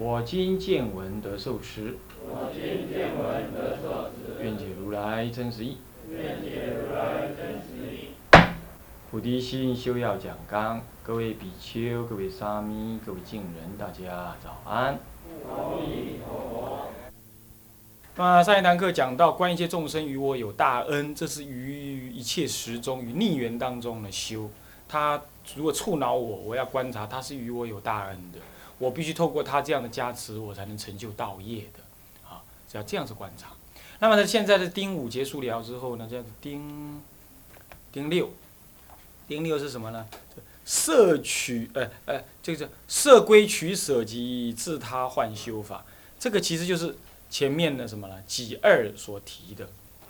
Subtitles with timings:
[0.00, 1.96] 我今见闻得受持。
[2.22, 5.78] 我今见闻得受持愿解如来真实义。
[9.10, 14.96] 菩提心修要讲纲，各位比丘、各位沙弥、各位敬人，大家早安。
[18.14, 24.48] 那上一堂课讲到，观一切众生于我有大恩，这是于一切时中与逆缘当中的修。
[24.88, 25.20] 他
[25.56, 28.38] 如果触恼我，我要观察他是与我有大恩的，
[28.78, 32.28] 我必须透过他这样的加持，我才能成就道业的。
[32.28, 33.48] 啊，只要这样子观察。
[33.98, 37.02] 那么呢，现在的丁五结束了之后呢，这样子丁
[37.90, 38.30] 丁六，
[39.26, 40.06] 丁六是什么呢？
[40.64, 45.84] 摄取，呃呃，这个叫摄归取舍及自他换修法。
[46.18, 46.96] 这个其实就是
[47.30, 48.22] 前面的什么呢？
[48.26, 49.68] 己二所提的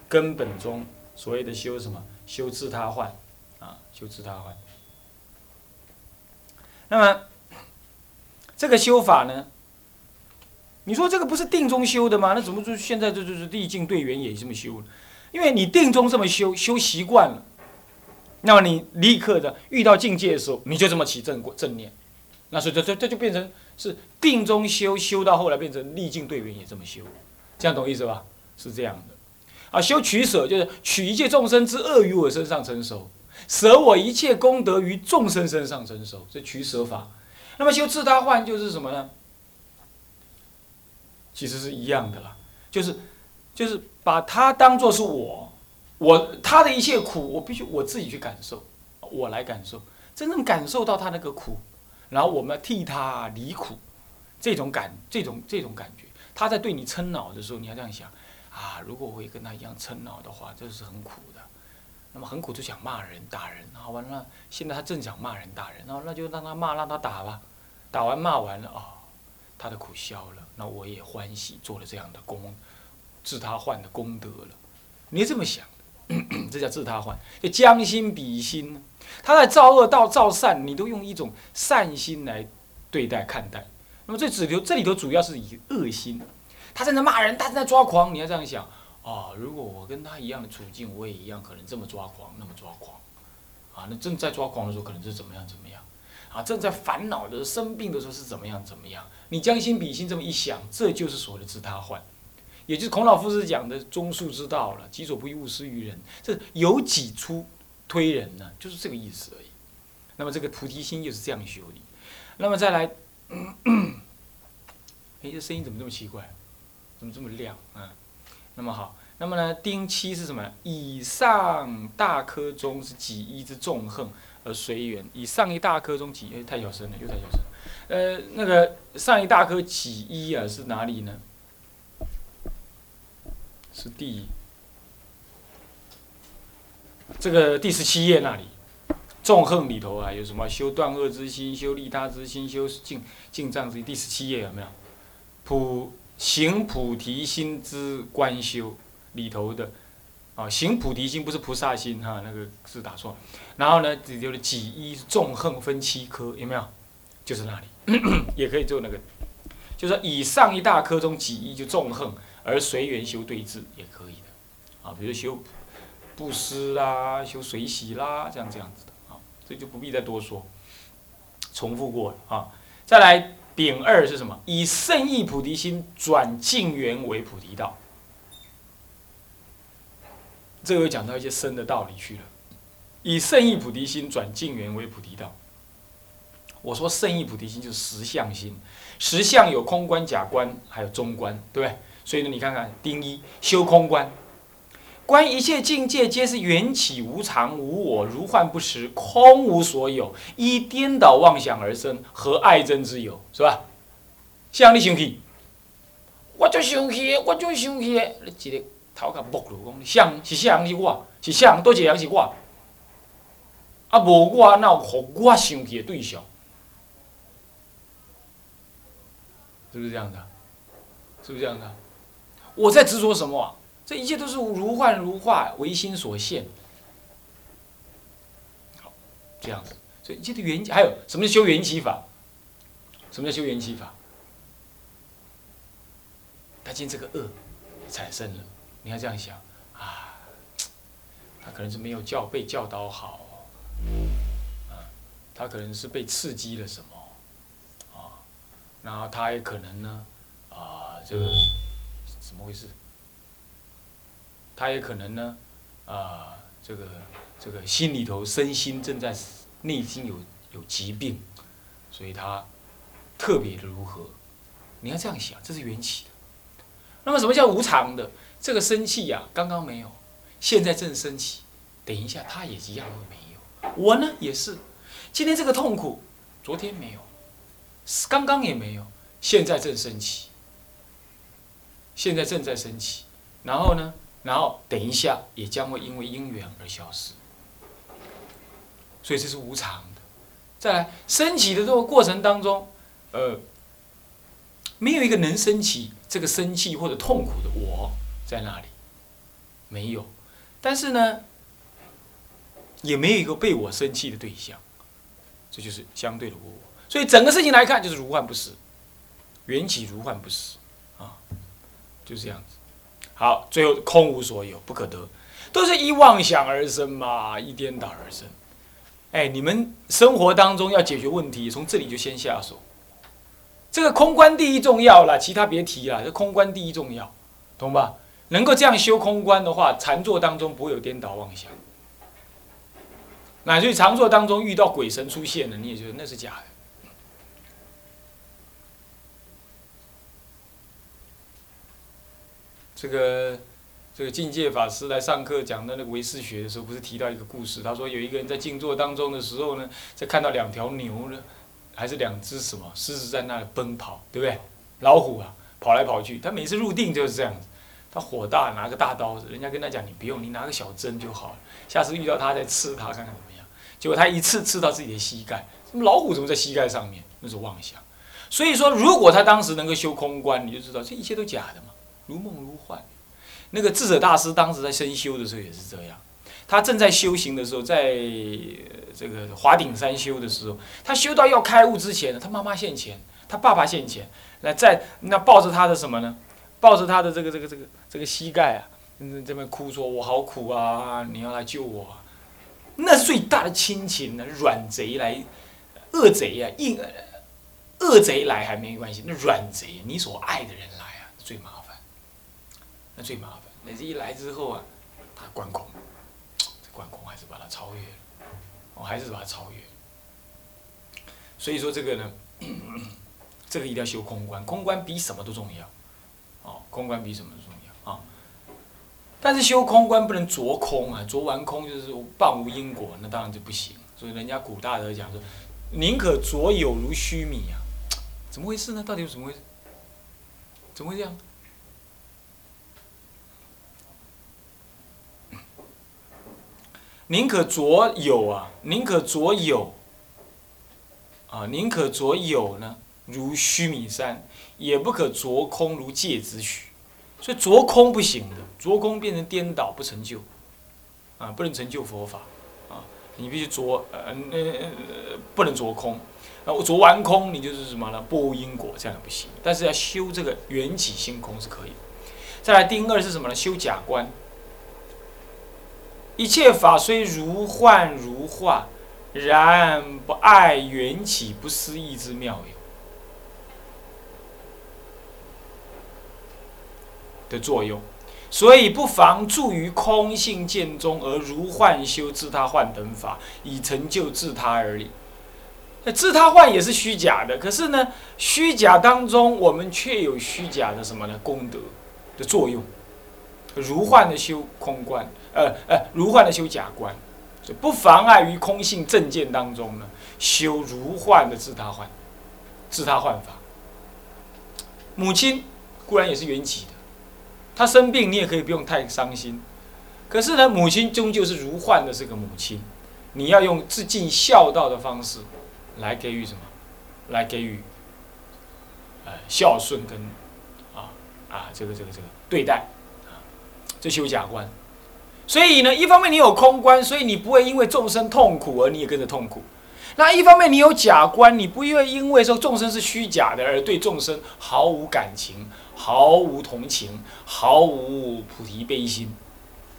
[0.08, 2.04] 根本中所谓的修什么？
[2.26, 3.16] 修自他换，
[3.60, 4.54] 啊，修自他换。
[6.88, 7.22] 那么
[8.58, 9.46] 这个修法呢？
[10.84, 12.32] 你说这个不是定中修的吗？
[12.32, 14.84] 那怎么就现在这就是历境对缘也这么修了？
[15.30, 17.44] 因为你定中这么修，修习惯了，
[18.40, 21.92] 那么你立刻的遇到境界的时候，你就这么起正正念，
[22.50, 27.02] 那所以这这这就变成是定中修，修到后来变成历境对缘也这么修，
[27.58, 28.24] 这样懂意思吧？
[28.56, 29.14] 是这样的，
[29.70, 33.08] 啊，修取舍就是取一切众生之恶于我身上成熟，
[33.46, 37.08] 舍我一切功德于众生身上成熟，这取舍法。
[37.58, 39.10] 那么修自他换就是什么呢？
[41.34, 42.36] 其实是一样的啦，
[42.68, 42.96] 就是，
[43.54, 45.52] 就是把他当做是我，
[45.98, 48.64] 我他的一切苦，我必须我自己去感受，
[49.00, 49.80] 我来感受，
[50.16, 51.58] 真正感受到他那个苦，
[52.08, 53.78] 然后我们替他离苦，
[54.40, 58.10] 这种感，这种这种感觉，他在对你嗔恼的时候，你要这样想，
[58.50, 61.40] 啊，如果我也跟他一样嗔恼的话，这是很苦的，
[62.12, 67.40] 那么很苦就想骂人打人，好完了，现在他正想骂人打人，那那就让他骂，让他打吧，
[67.90, 68.82] 打完骂完了哦。
[69.60, 72.54] 他的苦消了，那我也欢喜做了这样的功，
[73.24, 74.48] 自他换的功德了。
[75.10, 75.66] 你这么想，
[76.50, 78.82] 这叫自他换，就将心比心。
[79.22, 82.46] 他在造恶到造善，你都用一种善心来
[82.90, 83.66] 对待看待。
[84.06, 86.22] 那么这只头这里头主要是以恶心。
[86.72, 88.14] 他在那骂人，他在那抓狂。
[88.14, 88.68] 你要这样想
[89.08, 93.00] 啊，如果我跟他一样的处境，我也一样可能这么抓狂，那么抓狂。
[93.74, 95.82] 啊，那正在抓狂的时候，可能是怎么样怎么样。
[96.30, 99.06] 啊，正在烦恼的、生病的时候是怎么样怎么样？
[99.30, 102.04] 你将心比心这么一想，这就是所谓的自他换，
[102.66, 104.86] 也就是孔老夫子讲的中恕之道了。
[104.90, 105.98] 己所不欲，勿施于人。
[106.22, 107.46] 这由己出
[107.88, 109.46] 推人呢，就是这个意思而已。
[110.16, 111.80] 那么这个菩提心又是这样修的。
[112.36, 112.84] 那么再来，
[115.22, 116.30] 哎，这声音怎么这么奇怪？
[116.98, 117.90] 怎么这么亮啊？
[118.58, 120.52] 那么好，那么呢，丁七是什么？
[120.64, 124.10] 以上大科中是几一之纵横。
[124.44, 127.40] 而随缘，以上一大科中几，哎，太小声了，又太小声。
[127.88, 131.20] 呃，那个上一大科几一啊，是哪里呢？
[133.74, 134.24] 是第
[137.18, 138.44] 这个第十七页那里，
[139.22, 143.84] 纵横里头啊，有什么修断恶之心，修利他之心，修净净障之心。
[143.84, 144.68] 第十七页有没有？
[145.44, 148.76] 普行菩提心之观修
[149.14, 149.70] 里头的。
[150.34, 153.16] 啊，行菩提心不是菩萨心哈，那个字打错。
[153.56, 156.64] 然后呢，这就是几一纵横分七科，有没有？
[157.24, 157.66] 就是那里，
[158.36, 158.96] 也可以做那个，
[159.76, 162.14] 就是以上一大科中几一就纵横，
[162.44, 164.88] 而随缘修对治也可以的。
[164.88, 165.42] 啊，比如修
[166.14, 170.46] 布施啦，修随喜啦，这样这样子的啊，这就不必再多说，
[171.52, 172.48] 重复过了啊。
[172.86, 174.40] 再来丙二是什么？
[174.44, 177.76] 以圣意菩提心转净缘为菩提道。
[180.62, 182.20] 这个又讲到一些深的道理去了，
[183.02, 185.34] 以圣意菩提心转净缘为菩提道。
[186.62, 188.56] 我说圣意菩提心就是实相心，
[189.00, 191.76] 实相有空观、假观，还有中观，对不对？
[192.04, 194.08] 所以呢，你看看丁一修空观，
[195.08, 203.18] 观一切境界皆是缘起无常、无我、如幻不实、空无所有，依颠倒妄想而生，何爱憎之有？
[203.32, 203.60] 是吧？
[204.52, 205.22] 像你生气，
[206.36, 208.62] 我就生气，我就生气，你一个。
[208.94, 212.34] 头壳木了，讲像是啥人是我，是啥多一个人是我，
[213.88, 216.22] 啊无我哪有互我生气的对象？
[219.72, 220.18] 是不是这样的？
[221.24, 221.74] 是不是这样的？
[222.56, 223.54] 我在执着什么？
[223.88, 226.44] 这一切都是如幻如化，唯心所现。
[228.76, 228.92] 好，
[229.40, 232.04] 这样子，所以一切的缘，还有什么是修缘起法？
[233.10, 233.94] 什么叫修缘起法？
[236.62, 237.30] 他见这个恶
[237.90, 238.44] 产生了，
[238.82, 239.40] 你要这样想
[239.72, 240.18] 啊，
[241.42, 243.26] 他可能是没有教被教导好，
[244.68, 244.84] 啊，
[245.34, 248.20] 他可能是被刺激了什么，啊，
[248.82, 250.06] 然后他也可能呢，
[250.50, 251.26] 啊，这个
[252.20, 252.68] 怎么回事？
[254.58, 255.36] 他也可能呢，
[255.86, 256.84] 啊，这个
[257.38, 259.16] 这个心里头身心正在
[259.62, 260.18] 内心有
[260.50, 261.22] 有疾病，
[261.92, 262.44] 所以他
[263.16, 264.10] 特别的如何？
[264.80, 266.10] 你要这样想，这是缘起的。
[267.04, 268.10] 那么什么叫无常的？
[268.40, 269.92] 这个生气呀，刚刚没有，
[270.40, 271.42] 现在正升起，
[271.84, 273.72] 等一下他也一样会没有。
[273.76, 274.58] 我呢也是，
[275.12, 276.02] 今天这个痛苦，
[276.42, 277.00] 昨天没有，
[278.08, 278.84] 刚刚也没有，
[279.20, 280.30] 现在正升起，
[281.94, 283.04] 现在正在升起，
[283.44, 283.94] 然后呢？
[284.22, 287.12] 然后等一下，也将会因为因缘而消失，
[289.02, 290.00] 所以这是无常的。
[290.58, 292.68] 再来升起的这个过程当中，
[293.12, 293.40] 呃，
[294.78, 297.92] 没有一个能升起这个生气或者痛苦的我
[298.26, 298.66] 在那里，
[299.68, 300.04] 没有。
[300.60, 301.20] 但是呢，
[302.82, 304.58] 也没有一个被我生气的对象，
[305.50, 306.52] 这就是相对的我。
[306.88, 308.50] 所以整个事情来看，就是如幻不实，
[309.46, 310.56] 缘起如幻不实，
[310.98, 311.16] 啊，
[312.04, 312.57] 就是这样子。
[313.18, 315.08] 好，最后空无所有，不可得，
[315.52, 318.28] 都是依妄想而生嘛，依颠倒而生。
[319.10, 322.60] 哎，你们生活当中要解决问题，从这里就先下手。
[323.72, 326.04] 这个空观第一重要了，其他别提了。
[326.04, 327.12] 这空观第一重要，
[327.58, 327.94] 懂吧？
[328.28, 331.50] 能够这样修空观的话，禅坐当中不会有颠倒妄想。
[333.42, 336.57] 乃至于常坐当中遇到鬼神出现了，你也觉得那是假的。
[342.80, 343.36] 这个
[343.92, 347.60] 这个境界法师来上课讲的那个唯识学的时候，不是提到一个故事？
[347.60, 351.18] 他说有一个人在静坐当中的时候呢，在看到两条牛呢，
[351.74, 354.38] 还是两只什么狮子在那里奔跑，对不对？
[354.78, 356.20] 老虎啊，跑来跑去。
[356.20, 357.48] 他每次入定就是这样子，
[357.90, 361.36] 他火大，拿个大刀子，人家跟他讲你不用，你拿个小针就好了。
[361.66, 363.44] 下次遇到他再刺他看看怎么样？
[363.80, 367.02] 结果他一刺刺到自己的膝盖，什么老虎怎么在膝盖上面？
[367.18, 367.80] 那是妄想。
[368.30, 371.62] 所以说，如果他当时能够修空观，你就知道这一切都假的。
[372.08, 372.82] 如梦如幻，
[373.50, 375.96] 那个智者大师当时在深修的时候也是这样。
[376.48, 377.94] 他正在修行的时候，在
[378.96, 384.08] 这个华顶山修的时候，他修到要开悟之前，他妈妈现前，他爸爸现前，
[384.40, 386.16] 来在那抱着他的什么呢？
[386.58, 388.66] 抱着他的这个这个这个这个膝盖啊，
[388.98, 391.96] 嗯，这边哭说：“我好苦啊，你要来救我。”
[392.80, 395.22] 那是最大的亲情呢，软贼来，
[395.92, 396.80] 恶贼呀，硬
[397.80, 401.67] 恶贼来还没关系，那软贼，你所爱的人来啊，最麻烦。
[402.98, 404.60] 那最麻烦，那这一来之后啊，
[405.14, 405.64] 他观空，
[406.36, 408.26] 这观空还是把它超越了，
[408.74, 409.58] 我还是把它超越。
[411.38, 412.12] 所以说这个呢，
[413.48, 415.64] 这个一定要修空观，空观比什么都重要，
[416.42, 418.00] 哦，空观比什么都重要啊。
[419.20, 423.76] 但是修空观不能着空啊，着完空就是半无因果，那当然就不行。
[423.96, 425.20] 所以人家古大德讲说，
[425.70, 427.62] 宁可着有如须弥啊，
[428.28, 428.82] 怎么回事呢？
[428.82, 429.38] 到底怎么回事？
[430.74, 431.16] 怎么会这样？
[437.08, 439.72] 宁可着有啊，宁可着有
[441.30, 444.26] 啊，宁可着有呢，如须弥山，
[444.58, 446.68] 也不可着空如芥子许。
[447.20, 450.20] 所以着空不行的，着空变成颠倒，不成就
[451.18, 452.20] 啊，不能成就佛法
[452.68, 452.84] 啊。
[453.16, 454.70] 你必须着呃呃
[455.34, 455.94] 不能着空，
[456.44, 458.04] 啊，我着完空，你就是什么呢？
[458.08, 459.28] 不因果，这样不行。
[459.42, 461.72] 但是要修这个缘起性空是可以。
[462.42, 463.34] 再来第二是什么呢？
[463.34, 464.08] 修假观。
[466.18, 468.66] 一切法虽如幻如化，
[469.12, 472.56] 然不碍缘起不思议之妙有
[477.28, 477.80] 的作用，
[478.30, 484.90] 所以不妨住于空性见中，而如幻修自他幻等法，以成就自他而已。
[485.84, 491.20] 那自他幻也是虚假的，可是呢，虚假当中我们却有虚假的什么呢？
[491.22, 491.60] 功德
[492.16, 492.64] 的作用，
[493.60, 495.06] 如幻的修空观。
[495.34, 496.94] 呃呃，如幻的修假观，
[497.42, 499.86] 就不妨碍于空性正见当中呢，
[500.18, 501.88] 修如幻的自他幻，
[502.70, 503.34] 自他幻法。
[504.96, 505.44] 母亲
[505.86, 506.72] 固然也是缘起的，
[507.54, 509.40] 她生病你也可以不用太伤心。
[510.08, 512.60] 可是呢，母亲终究是如幻的这个母亲，
[513.12, 515.20] 你要用自尽孝道的方式
[515.78, 516.40] 来给予什么？
[517.10, 517.62] 来给予
[519.06, 519.98] 呃孝顺跟
[520.74, 520.90] 啊
[521.30, 522.66] 啊这个这个这个对待。
[523.80, 524.48] 这修假观。
[525.26, 529.40] 所以呢，一方面你有空观，所以你不会因为众生痛苦而你也跟着痛苦；
[529.96, 539.14] 那一方面你有假观，你不会因为说众生是虚假的而对众生毫无感情、毫无同情、毫无菩提悲心。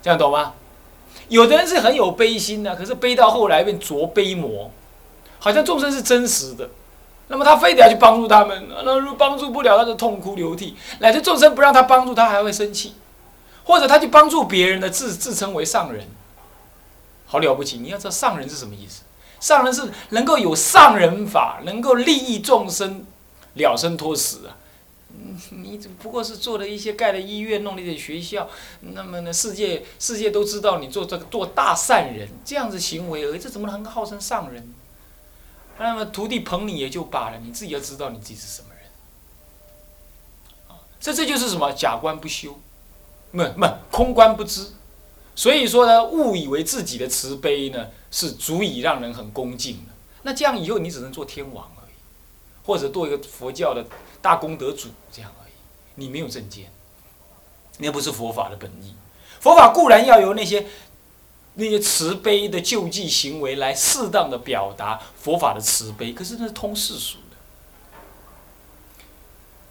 [0.02, 0.54] 这样懂吗？
[1.28, 4.72] 有的人是很有悲心的，可是悲到后来变着悲魔，
[5.40, 6.70] 好像众生是真实的，
[7.28, 12.94] 那么他非得要去帮助他们，那如果帮助不了，他就痛哭流涕，乃至众生不让他帮助，他还会生气，
[13.70, 16.08] 或者他去帮助别人的自自称为上人，
[17.28, 17.78] 好了不起！
[17.78, 19.04] 你要知道上人是什么意思？
[19.40, 23.06] 上人是能够有上人法，能够利益众生，
[23.54, 24.58] 了生脱死啊。
[25.52, 28.50] 你只不过是做了一些盖了医院，弄了一点学校，
[28.82, 34.74] 那么呢，世界世界都知道你做这个做大善人这样子行为而已，这怎么能号称上人？
[35.78, 38.80] 那么徒弟捧你也就罢了，你自己要知道你自己是什么人。
[41.00, 42.60] 这这就是什么假观不修，
[43.32, 44.72] 不不空观不知，
[45.36, 49.94] 所以说呢，误以为自己的慈悲呢是足以让人很恭敬的，
[50.24, 51.94] 那这样以后你只能做天王而已，
[52.66, 53.86] 或者做一个佛教的。
[54.22, 55.52] 大功德主这样而已，
[55.96, 56.70] 你没有正见，
[57.78, 58.94] 那不是佛法的本意。
[59.40, 60.68] 佛法固然要由那些
[61.54, 67.38] 那些慈悲的救济行为来适当的表达佛法的慈悲，可是那是通世俗的。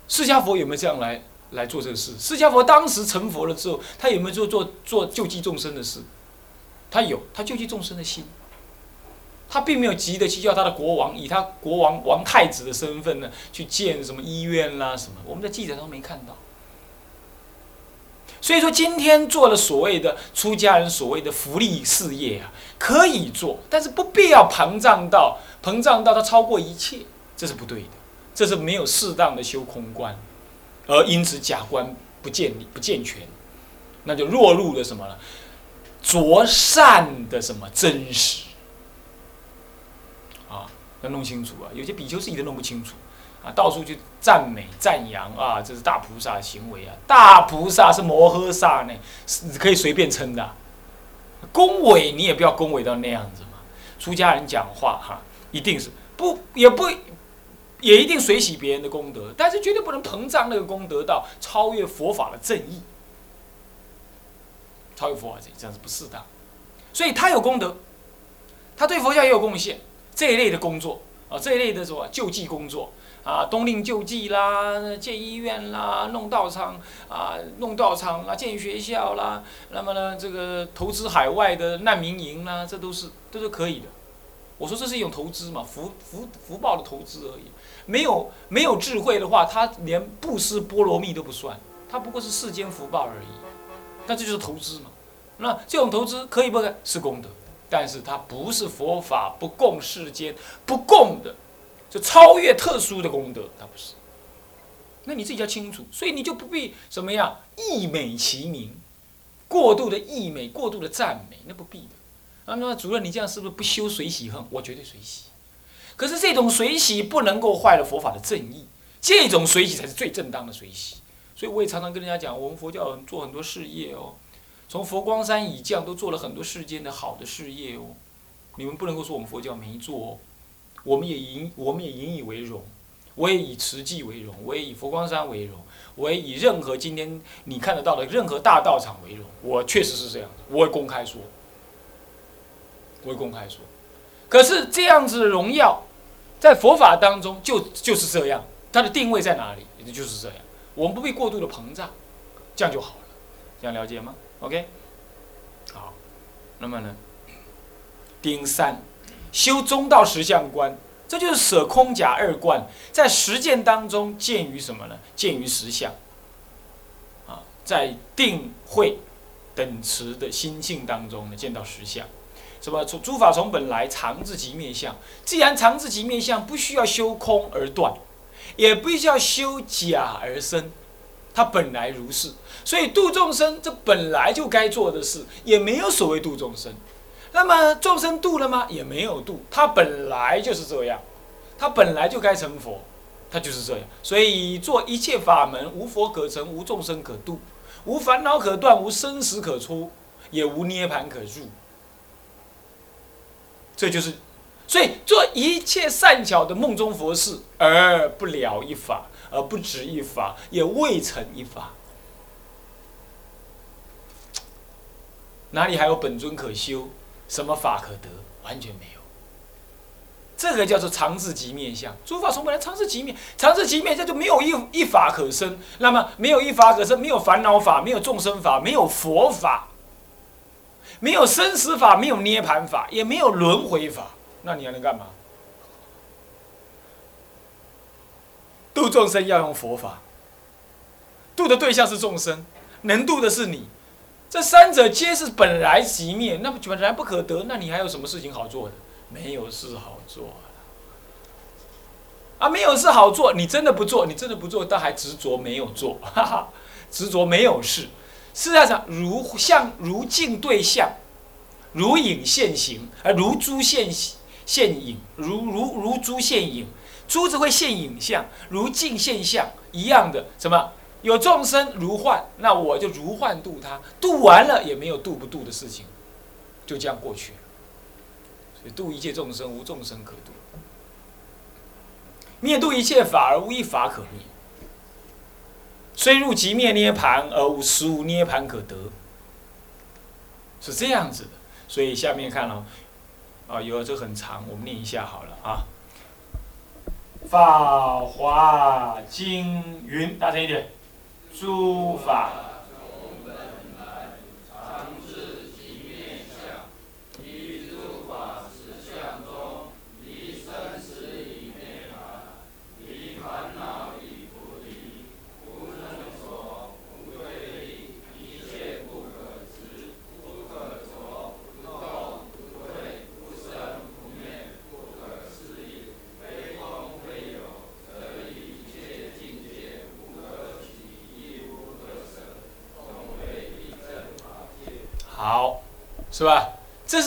[0.09, 2.13] 释迦佛有没有这样来来做这个事？
[2.19, 6.01] 释迦佛当时成佛了之后，他有没有做做做救济众生的事？
[6.91, 8.25] 他有，他救济众生的心。
[9.51, 16.37] 他并没有急着去叫他的国王以他国王王太子的身份呢去建什么医院啦什么，我们的记者都没看到。
[18.43, 26.99] 所以说今天做了所谓的出家人所谓的福利事业啊，可以做，但是不必要膨胀到膨胀到它超过一切，
[27.35, 27.89] 这是不对的，
[28.35, 30.15] 这是没有适当的修空观，
[30.89, 33.23] 而因此假观不建立不健全，
[34.05, 35.17] 那就落入了什么呢？
[36.03, 38.47] 着善的什么真实。
[40.49, 40.67] 啊
[41.03, 41.71] 要弄清楚啊！
[41.73, 42.95] 有些比丘自己都弄不清楚，
[43.45, 46.95] 啊，到处去赞美赞扬啊，这是大菩萨的行为啊！
[47.07, 50.55] 大菩萨是摩诃萨呢，是可以随便称的。
[51.53, 53.59] 恭维你也不要恭维到那样子嘛。
[54.01, 55.21] 出家人讲话哈，
[55.53, 56.91] 一定是不也不
[57.81, 62.83] 也一定随喜别人的功德，但是绝对不能膨胀那个功德到超越佛法的正义，
[64.97, 66.25] 超越佛法正义这样是不适当。
[66.93, 67.77] 所以他有功德，
[68.77, 69.81] 他对佛教也有贡献。
[70.15, 72.91] 这一类的工作啊，这一类的什么救济工作
[73.23, 83.87] 啊，冬令救济啦，建医院啦，弄道场啊，弄道场啊，建学校啦，那么呢，这个投资海外的难民营啦，这都是都是可以的。
[84.57, 87.45] 我说这是一种投资嘛，福福福报的投资而已。
[87.89, 91.59] 没有没有智慧的话，他连布施波罗蜜都不算，
[91.91, 93.27] 他不过是世间福报而已。
[94.07, 94.91] 那这就是投资嘛。
[95.39, 96.73] 那这种投资可以不可以？
[96.85, 97.29] 是功德。
[97.71, 101.35] 但是它不是佛法不共世间不共的，
[101.91, 103.93] 就超越特殊的功德，它不是。
[105.05, 108.75] 那你自己要清楚，所以你就不必什么样溢美其名，
[109.49, 112.51] 过度的溢美，过度的赞美，那不必的。
[112.51, 114.43] 啊那主任，你这样是不是不修随喜恨？
[114.49, 115.25] 我绝对随喜。
[115.99, 118.67] 可是这种随喜不能够坏了佛法的正义，
[119.01, 120.99] 这种随喜才是最正当的随喜。
[121.35, 124.15] 所以我也常常跟人家讲，我们佛教做很多事业哦。
[124.69, 127.97] 从佛光山以降，都做了很多世间的好的事业哦。
[128.57, 130.19] 你们不能够说我们佛教没做哦，
[130.85, 132.63] 我们也引我们也引以为荣，
[133.17, 135.59] 我也以慈济为荣，我也以佛光山为荣，
[135.97, 139.27] 我也以任何今天你看得到的任何大道场为荣。
[139.43, 141.21] 我确实是这样子，我会公开说，
[143.03, 143.61] 我会公开说。
[144.29, 145.83] 可是这样子的荣耀，
[146.41, 149.67] 在佛法当中就就是这样，它的定位在哪里？
[149.85, 150.37] 也就是这样，
[150.75, 151.91] 我们不必过度的膨胀，
[152.55, 153.07] 这样就好了。
[153.61, 154.69] 这样了解吗？OK，
[155.73, 155.95] 好，
[156.59, 156.95] 那么呢，
[158.23, 158.83] 丁三，
[159.33, 160.79] 修中道实相观，
[161.09, 164.99] 这就是舍空假二观，在实践当中见于什么呢？
[165.17, 165.93] 见于实相，
[167.27, 168.99] 啊，在定慧
[169.55, 172.07] 等持的心性当中呢，见到实相，
[172.61, 172.85] 什么？
[172.85, 177.93] 从诸法从本来常自即灭相，既然常自即灭相，不需要修空而断，
[178.57, 180.71] 也不需要修假而生。
[181.35, 182.33] 它本来如是，
[182.65, 186.73] 所以度众生这本来就该做的事，也没有所谓度众生。
[187.31, 188.67] 那么众生度了吗？
[188.69, 191.01] 也没有度，它本来就是这样，
[191.57, 192.81] 它本来就该成佛，
[193.31, 193.83] 它就是这样。
[194.03, 197.39] 所以做一切法门，无佛可成，无众生可度，
[197.85, 199.93] 无烦恼可断，无生死可出，
[200.33, 201.49] 也无涅盘可入。
[203.79, 204.13] 这就是，
[204.67, 209.07] 所以做一切善巧的梦中佛事，而不了一法。
[209.31, 211.73] 而不止一法，也未成一法。
[215.51, 216.89] 哪里还有本尊可修？
[217.29, 218.09] 什么法可得？
[218.43, 219.01] 完全没有。
[220.35, 221.95] 这个叫做常自即灭相。
[222.07, 225.59] 诸法从本来常自即灭，常自即灭，这就没有一一法可生。
[225.77, 229.69] 那么没有一法可生，没有烦恼法，没有众生法，没有佛法，
[231.01, 234.09] 没有生死法，没有涅盘法，也没有轮回法。
[234.43, 235.07] 那你还能干嘛？
[238.75, 240.01] 度众生要用佛法，
[241.35, 242.47] 度的对象是众生，
[242.83, 243.69] 能度的是你。
[244.31, 248.75] 这三者皆是本来即灭，那么本来不可得，那你还有什么事情好做的？
[249.09, 250.35] 没有事好做
[252.39, 252.49] 啊！
[252.49, 256.49] 没有事好做，你真的不做，你真的不做，但还执着没有做，哈哈，
[256.91, 257.89] 执着没有事。
[258.39, 260.93] 事实上，如像如镜对象，
[261.73, 263.91] 如影现形，而如珠现
[264.47, 266.69] 现影，如如如珠现影，
[267.09, 270.71] 珠子会现影像，如镜现象一样的什么？
[271.03, 275.85] 有众生如幻，那我就如幻度他，度完了也没有度不度的事情，
[276.65, 277.39] 就这样过去了。
[278.55, 280.31] 所以度一切众生，无众生可度；
[282.39, 284.23] 灭度一切法，而无一法可灭。
[285.99, 288.77] 虽入极灭涅盘，而无实无涅盘可得。
[290.61, 291.31] 是这样子的。
[291.67, 292.65] 所以下面看了，
[293.49, 295.67] 啊，有这很长，我们念一下好了啊。
[297.29, 300.69] 《法华经》云，大声一点。
[301.37, 302.31] 诸法。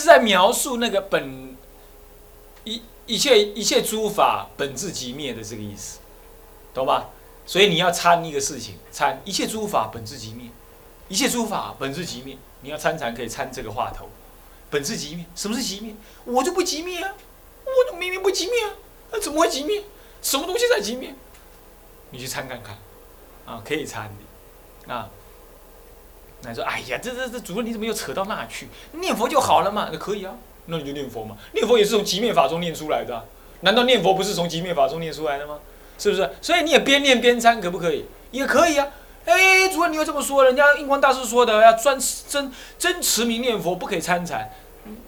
[0.01, 1.55] 是在描述那个本
[2.63, 5.99] 一一切一切诸法本自即灭的这个意思，
[6.73, 7.09] 懂吧？
[7.45, 10.49] 所以你要参一个事情，参一切诸法本自即灭，
[11.07, 12.35] 一切诸法本自即灭。
[12.61, 14.09] 你要参禅可以参这个话头，
[14.69, 15.25] 本自即灭。
[15.35, 15.95] 什么是即灭？
[16.25, 17.15] 我就不即灭啊！
[17.65, 18.69] 我就明明不即灭啊！
[19.11, 19.83] 那怎么会即灭？
[20.21, 21.13] 什么东西在即灭？
[22.11, 22.77] 你去参看看，
[23.45, 24.11] 啊，可以参
[24.85, 25.09] 的，啊。
[26.43, 28.67] 那说：“哎呀，这这这主任你怎么又扯到那去？
[28.93, 30.33] 念佛就好了嘛，那可以啊，
[30.65, 31.37] 那你就念佛嘛。
[31.53, 33.25] 念佛也是从极灭法中念出来的，
[33.59, 35.59] 难道念佛不是从极灭法中念出来的吗？
[35.99, 36.27] 是不是？
[36.41, 38.05] 所以你也边念边参，可不可以？
[38.31, 38.87] 也可以啊。
[39.25, 41.95] 哎，主任你又这么说，人家印光大师说的要专
[42.27, 44.49] 真真持名念佛，不可以参禅。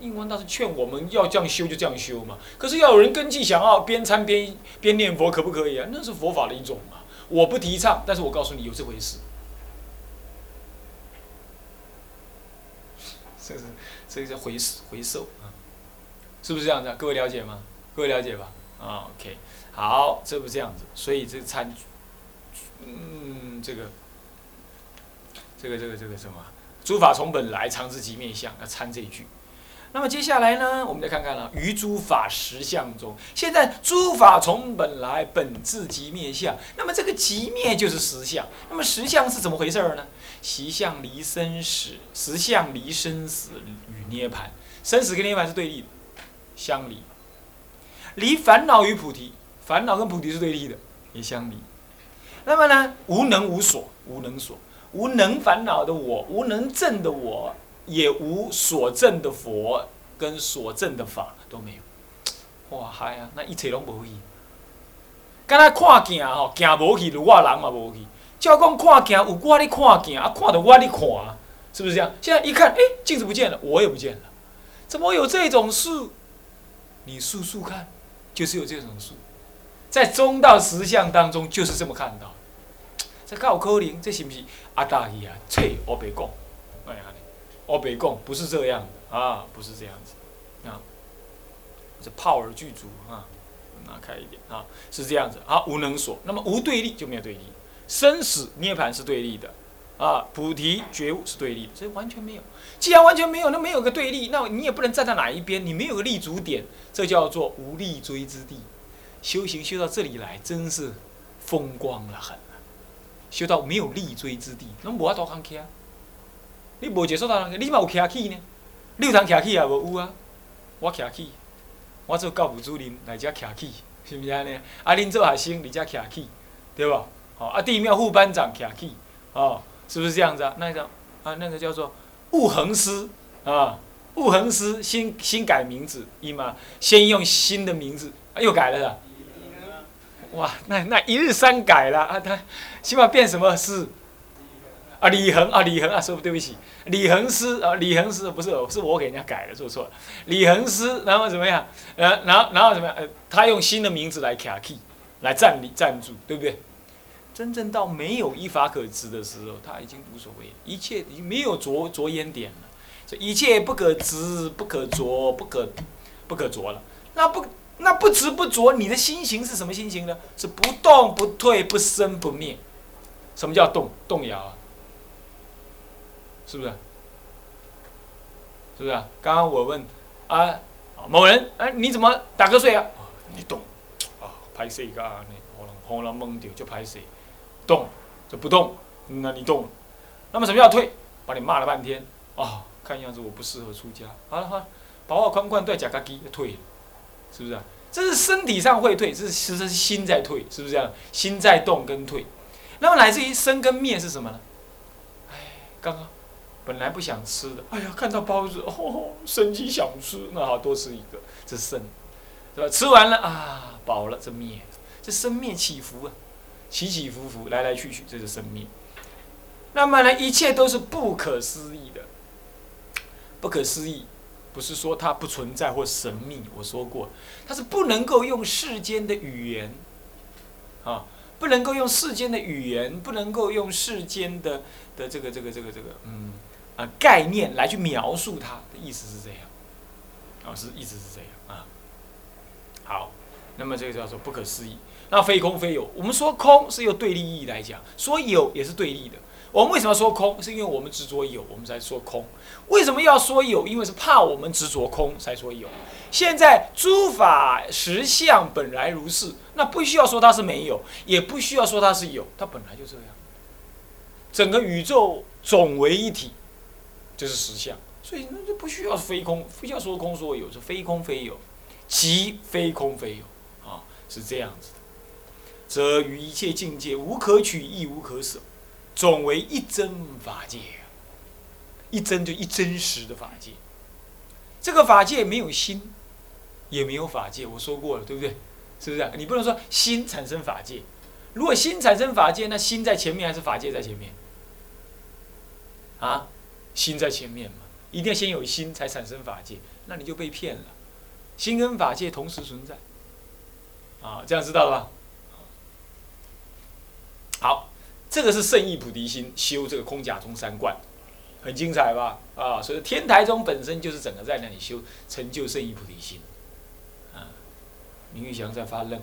[0.01, 2.37] 印光大师劝我们要这样修就这样修嘛。
[2.59, 5.87] 可是要有人根基想要边参边边念佛，可不可以啊？
[5.91, 6.97] 那是佛法的一种嘛。
[7.27, 9.17] 我不提倡，但是我告诉你有这回事。”
[13.45, 13.63] 这是，
[14.07, 14.55] 这个叫回
[14.89, 15.51] 回收啊，
[16.41, 16.95] 是不是这样子？
[16.97, 17.59] 各位了解吗？
[17.93, 18.49] 各位了解吧？
[18.79, 19.37] 啊，OK，
[19.73, 21.73] 好，这不这样子，所以这个参，
[22.85, 23.83] 嗯，这个，
[25.61, 26.35] 这个这个这个什么？
[26.85, 29.27] 诸法从本来，常自即灭相，要参这一句。
[29.95, 36.57] 那么接下来呢，我们再看看了，于诸法实相中，现在诸法从本来，本自即灭相。
[36.75, 38.47] 那么这个即灭就是实相。
[38.69, 40.07] 那么实相是怎么回事呢？
[40.43, 43.51] 习相离生死，实相离生死
[43.87, 44.51] 与涅盘，
[44.83, 45.87] 生死跟涅盘是对立的，
[46.53, 47.01] 相离。
[48.15, 49.31] 离烦恼与菩提，
[49.65, 50.75] 烦恼跟菩提是对立的，
[51.13, 51.55] 也相离。
[52.43, 54.57] 那么呢，无能无所，无能所，
[54.91, 62.77] 无能烦恼的我，无能证的我，也无所证的佛跟所证的法都没有。
[62.77, 64.11] 哇嗨啊，那一切拢无去。
[65.47, 67.99] 敢若看镜吼，镜无去，如我人嘛无去。
[68.43, 70.99] 叫讲看镜，有我咧看镜，啊，看到我咧看，
[71.73, 72.11] 是不是这样？
[72.21, 74.21] 现在一看，哎，镜子不见了，我也不见了，
[74.85, 75.89] 怎么有这种事？
[77.05, 77.87] 你数数看，
[78.35, 79.13] 就是有这种事，
[79.89, 82.33] 在中道实相当中就是这么看到。
[83.25, 84.43] 这够可能，这是不是
[84.75, 85.37] 阿大爷啊？
[85.47, 86.29] 切，我别讲，
[86.85, 87.01] 哎呀，
[87.65, 90.81] 我别讲，不是这样的啊，不是这样子啊，
[92.01, 93.23] 这炮而具足啊，
[93.85, 97.39] 拿开一点啊，是这样子啊，无能所，那么无对立就没有对立。
[97.93, 99.53] 生死涅槃是对立的，
[99.99, 102.41] 啊，菩提觉悟是对立的，所以完全没有。
[102.79, 108.57] 既然完全没有，那没有个对立，那你也不能站在哪一边，你没有个立足点，这叫做无立锥之地。
[109.21, 110.91] 修行修到这里来，真是
[111.39, 112.57] 风光了很啊！
[113.29, 115.59] 修到没有立锥之地，那无法多坎坷。
[116.79, 118.37] 你无接受到人，你嘛有徛起呢？
[118.97, 120.09] 你有通徛起也无有啊？
[120.79, 121.29] 我徛起，
[122.07, 123.71] 我做教务主任来遮徛起，
[124.03, 124.55] 是毋是安尼？
[124.83, 126.27] 啊，恁做学生，你遮徛起，
[126.75, 127.05] 对无？
[127.37, 128.95] 哦啊，地庙副班长卡起，
[129.33, 130.53] 哦，是不是这样子啊？
[130.57, 130.83] 那个
[131.23, 131.93] 啊，那个叫做
[132.31, 133.07] 悟恒师，
[133.43, 133.77] 啊，
[134.15, 138.99] 悟恒师新新改名字，一嘛，先用新的名字，啊又改了的。
[140.33, 142.19] 哇，那那一日三改了啊！
[142.19, 142.39] 他
[142.81, 143.87] 起码变什么师？
[144.99, 149.91] 啊，李恒啊，李恒啊，说对不起，李恒师啊，李恒师不是，是我给人家改的，做错了。
[150.25, 151.67] 李恒师，然后怎么样？
[151.97, 152.95] 呃，然后然后怎么样？
[152.97, 154.79] 呃，他用新的名字来卡 key，
[155.21, 156.59] 来站立站住，对不对？
[157.33, 162.67] 真正到没有依法可执的时候，他已经无所谓，一切已经没有着着眼点了，
[163.07, 165.67] 这一切不可执、不可着、不可
[166.27, 166.81] 不可着了。
[167.15, 167.45] 那不
[167.79, 170.15] 那不执不着，你的心情是什么心情呢？
[170.37, 172.57] 是不动不退、不生不灭。
[173.35, 173.89] 什么叫动？
[174.07, 174.53] 动摇啊？
[176.45, 176.69] 是不是？
[178.77, 179.07] 是不是啊？
[179.21, 179.83] 刚刚我问
[180.27, 180.59] 啊，
[181.09, 182.85] 某人，哎，你怎么打瞌睡啊？
[183.35, 183.59] 你动
[184.21, 185.25] 啊，拍谁个啊？
[185.29, 187.01] 你可能可能懵掉就拍谁。
[187.65, 187.87] 动
[188.29, 188.75] 就不动，
[189.07, 189.67] 那你动，
[190.31, 190.91] 那么什么叫退？
[191.25, 194.07] 把你骂了半天，啊，看样子我不适合出家。
[194.29, 194.67] 好了好了，
[195.07, 196.57] 把我宽宽对假嘎叽退了，
[197.31, 197.63] 是不是啊？
[197.91, 200.91] 这是身体上会退，这是其实是心在退，是不是这样？
[201.11, 202.25] 心在动跟退，
[202.79, 204.39] 那么乃至于生跟灭是什么呢？
[205.31, 205.35] 哎，
[205.79, 206.07] 刚刚
[206.65, 211.79] 本来不想吃的，哎呀，看到包子，哦，生气想吃，那好多吃一个，这生，
[212.55, 212.69] 对吧？
[212.69, 214.59] 吃完了啊，饱了，这灭，
[215.01, 216.11] 这生灭起伏啊。
[216.73, 218.67] 起起伏伏，来来去去，这是生命。
[219.73, 222.01] 那么呢，一切都是不可思议的。
[223.39, 224.07] 不可思议，
[224.53, 226.41] 不是说它不存在或神秘。
[226.55, 227.09] 我说过，
[227.47, 229.71] 它是不能够用世间的语言，
[230.83, 231.05] 啊，
[231.37, 234.63] 不能够用世间的语言，不能够用世间的
[234.97, 236.33] 的这个这个这个这个嗯
[236.75, 239.39] 啊概念来去描述它的意思是这样，
[240.43, 241.67] 啊，是意思是这样啊。
[242.83, 243.11] 好，
[243.57, 244.77] 那么这个叫做不可思议。
[245.13, 249.15] 那非空非有，我们说空是用对立意义来讲，说有也是对立的。
[249.51, 250.41] 我们为什么说空？
[250.41, 252.25] 是因为我们执着有，我们才说空。
[252.69, 253.67] 为什么要说有？
[253.67, 255.67] 因为是怕我们执着空才说有。
[256.09, 263.05] 现在诸法实相本来如是，那不需要说它是没有，也不需要说它是有，它本来就这样。
[264.31, 266.31] 整个宇宙总为一体，
[267.15, 271.37] 就是实相，所以那就不需要非空，不需要说空说有，是非空非有，
[271.87, 274.69] 即非空非有啊，是这样子。
[275.73, 278.39] 则于一切境界无可取，亦无可舍，
[278.93, 280.59] 总为一真法界。
[281.89, 283.53] 一真就一真实的法界。
[284.61, 285.91] 这个法界没有心，
[286.69, 287.47] 也没有法界。
[287.47, 288.37] 我说过了，对不对？
[288.79, 289.11] 是不是？
[289.17, 290.83] 你不能说心产生法界。
[291.33, 294.13] 如果心产生法界，那心在前面还是法界在前面？
[295.99, 296.27] 啊，
[296.75, 299.57] 心在前面嘛，一定要先有心才产生法界，
[299.87, 300.65] 那你就被骗了。
[301.35, 302.77] 心跟法界同时存在。
[304.03, 304.91] 啊，这样知道了吧？
[307.43, 307.67] 好，
[308.09, 310.73] 这个是圣意菩提心修这个空假中三观，
[311.41, 312.17] 很精彩吧？
[312.37, 316.21] 啊，所以天台宗本身就是整个在那里修成就圣意菩提心。
[317.13, 317.27] 啊，
[318.13, 318.93] 林玉祥在发愣，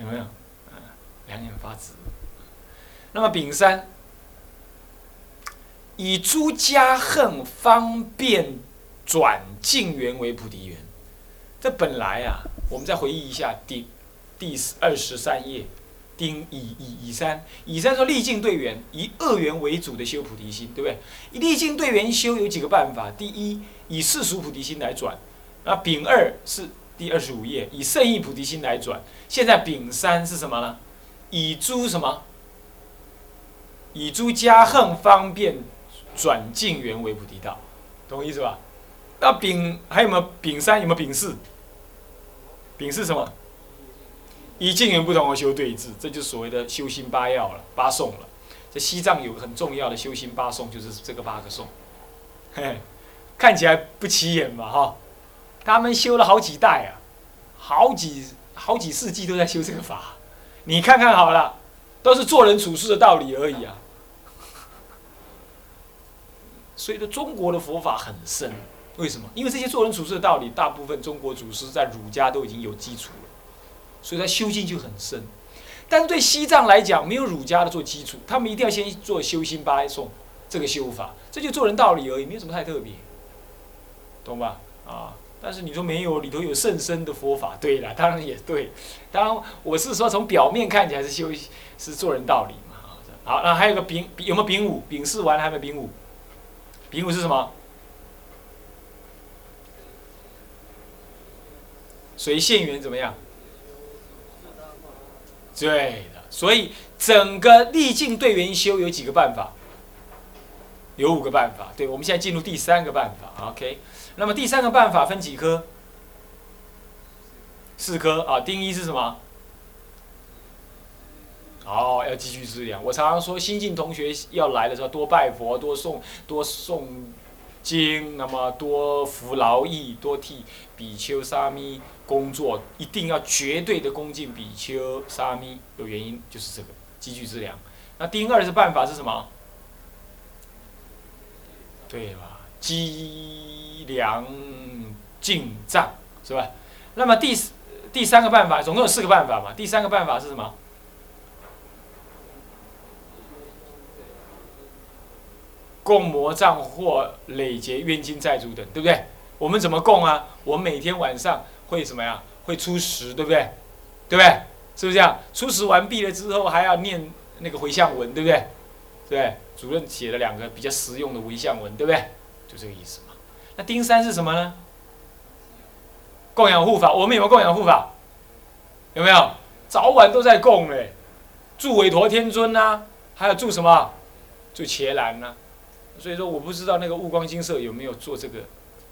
[0.00, 0.22] 有没有？
[0.22, 1.92] 啊，两眼发直。
[3.12, 3.88] 那么丙三，
[5.96, 8.58] 以诸家恨方便
[9.06, 10.76] 转净缘为菩提缘。
[11.60, 13.86] 这本来啊，我们再回忆一下第。
[14.38, 15.64] 第二十三页，
[16.16, 20.98] 丁乙乙乙三，乙三说历尽对缘，以恶缘为主的修菩提心，对不对？
[21.40, 23.10] 历尽对缘修有几个办法？
[23.16, 25.14] 第一，以世俗菩提心来转；
[25.64, 29.00] 那丙二是第二十五页，以圣意菩提心来转。
[29.28, 30.78] 现在丙三是什么呢？
[31.30, 32.22] 以诸什么？
[33.92, 35.56] 以诸加恨方便
[36.16, 37.58] 转境缘为菩提道，
[38.08, 38.58] 懂我意思吧？
[39.20, 40.80] 那丙还有没有丙三？
[40.80, 41.34] 有没有丙四？
[42.76, 43.32] 丙是什么？
[44.58, 48.26] 以境缘不同而修对治，这就是所谓的修心八要了，八颂了。
[48.70, 51.66] 在西藏有个很重要的修心八颂，就是这个八个颂。
[52.54, 52.80] 嘿，
[53.38, 54.96] 看起来不起眼嘛，哈。
[55.64, 56.98] 他们修了好几代啊，
[57.58, 60.16] 好几好几世纪都在修这个法。
[60.64, 61.54] 你看看好了，
[62.02, 63.76] 都是做人处事的道理而已啊。
[66.74, 68.52] 所以说，中国的佛法很深，
[68.96, 69.28] 为什么？
[69.34, 73.27] 因为这些做人处事的道理，大部分中国祖师在儒家都已经有基础了。
[74.08, 75.22] 所以他修心就很深，
[75.86, 80.08] 但是对西藏来讲，没有儒家的做基础，他们一定要先做修心八颂
[80.48, 82.94] 这个修法，这就做人道理而已，没有什么太特别，
[84.24, 84.60] 懂吧？
[84.86, 88.72] 啊，但是你说没有里头有甚深的佛法，对了，当然也对，
[89.12, 91.30] 当然我是说从表面看起来是修
[91.76, 94.84] 是做人道理嘛，好，那还有个丙有没有丙午？
[94.88, 95.90] 丙巳完了还有没有丙午？
[96.88, 97.52] 丙午是什么？
[102.16, 103.14] 随现缘怎么样？
[105.60, 109.52] 对的，所以整个历境对缘修有几个办法？
[110.96, 111.72] 有五个办法。
[111.76, 113.50] 对，我们现在进入第三个办法。
[113.50, 113.78] OK，
[114.16, 115.64] 那么第三个办法分几科？
[117.76, 118.40] 四科啊。
[118.40, 119.18] 丁一是什么？
[121.64, 122.82] 哦，要继续资粮。
[122.82, 127.12] 我常常说，新进同学要来的时候，多拜佛，多送，多送
[127.68, 130.42] 经，那么多服劳役，多替
[130.74, 135.58] 比丘、沙弥工作，一定要绝对的恭敬比丘、沙弥。
[135.76, 137.58] 有原因，就是这个积聚资粮。
[137.98, 139.28] 那第二是办法是什么？
[141.90, 142.40] 对吧？
[142.58, 144.26] 积粮
[145.20, 145.92] 进藏
[146.24, 146.48] 是吧？
[146.94, 147.38] 那么第
[147.92, 149.52] 第三个办法，总共有四个办法嘛？
[149.52, 150.54] 第三个办法是什么？
[155.88, 159.04] 供魔障或累劫冤亲债主等，对不对？
[159.38, 160.26] 我们怎么供啊？
[160.44, 162.22] 我每天晚上会怎么样？
[162.44, 163.48] 会出十，对不对？
[164.06, 164.26] 对不对？
[164.76, 165.18] 是不是这样？
[165.32, 168.44] 出十完毕了之后，还要念那个回向文，对不对？
[169.08, 172.04] 对，主任写了两个比较实用的回向文，对不对？
[172.46, 173.14] 就这个意思嘛。
[173.56, 174.52] 那丁三是什么呢？
[176.34, 177.88] 供养护法，我们有没有供养护法？
[178.92, 179.30] 有没有？
[179.68, 180.92] 早晚都在供嘞，
[181.56, 182.82] 祝韦陀天尊呐，
[183.14, 183.90] 还有祝什么？
[184.52, 185.34] 祝伽蓝呐。
[185.98, 188.38] 所以说，我不知道那个悟光金色有没有做这个，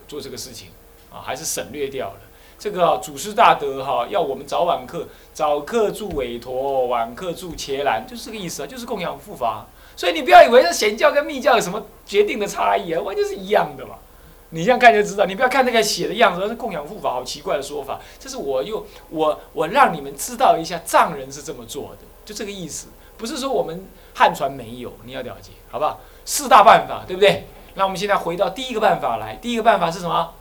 [0.08, 0.68] 做这个事情，
[1.10, 2.20] 啊，还是省略掉了。
[2.58, 9.66] 这个祖师大德哈，要我们早晚课，早课助韦陀，晚课助伽蓝，就是这个意思啊，就是供养护法。
[9.94, 13.96] 所以你不要以为这显教跟密教有什么决定的差异啊，完全是一样的嘛。
[14.50, 18.00] 你这样看就知道，你不要看那个写的样子，是供养护法，好奇怪的说法。
[18.18, 22.88] 这是我又我我让你们知道一下藏人是这么做的，就这个意思，
[23.18, 26.00] 不是说我们汉传没有，你要了解，好不好？
[26.26, 27.46] 四大办法，对不对？
[27.76, 29.36] 那我们现在回到第一个办法来。
[29.36, 30.34] 第一个办法是什么？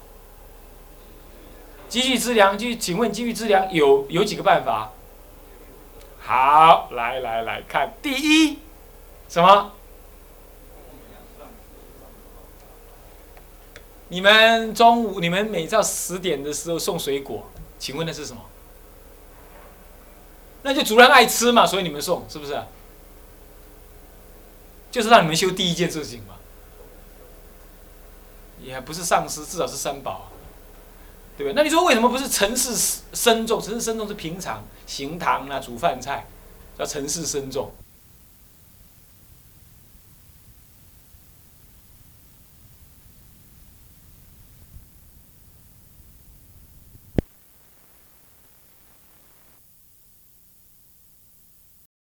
[1.88, 2.58] 积聚资粮。
[2.58, 4.92] 就请问积聚资粮有有几个办法？
[6.20, 8.60] 好，来来来看第一，
[9.30, 9.72] 什么？
[14.08, 18.42] 你们中午你们每到十点的时候送水果，请问那是什么？
[20.64, 22.60] 那就主人爱吃嘛，所以你们送，是不是？
[24.96, 26.36] 就是让你们修第一件事情嘛，
[28.64, 30.32] 也不是上师，至少是三宝，
[31.38, 31.54] 对不对？
[31.54, 33.62] 那你说为什么不是尘世深重？
[33.62, 36.26] 尘世深重是平常行堂啊，煮饭菜，
[36.78, 37.74] 叫尘世深重。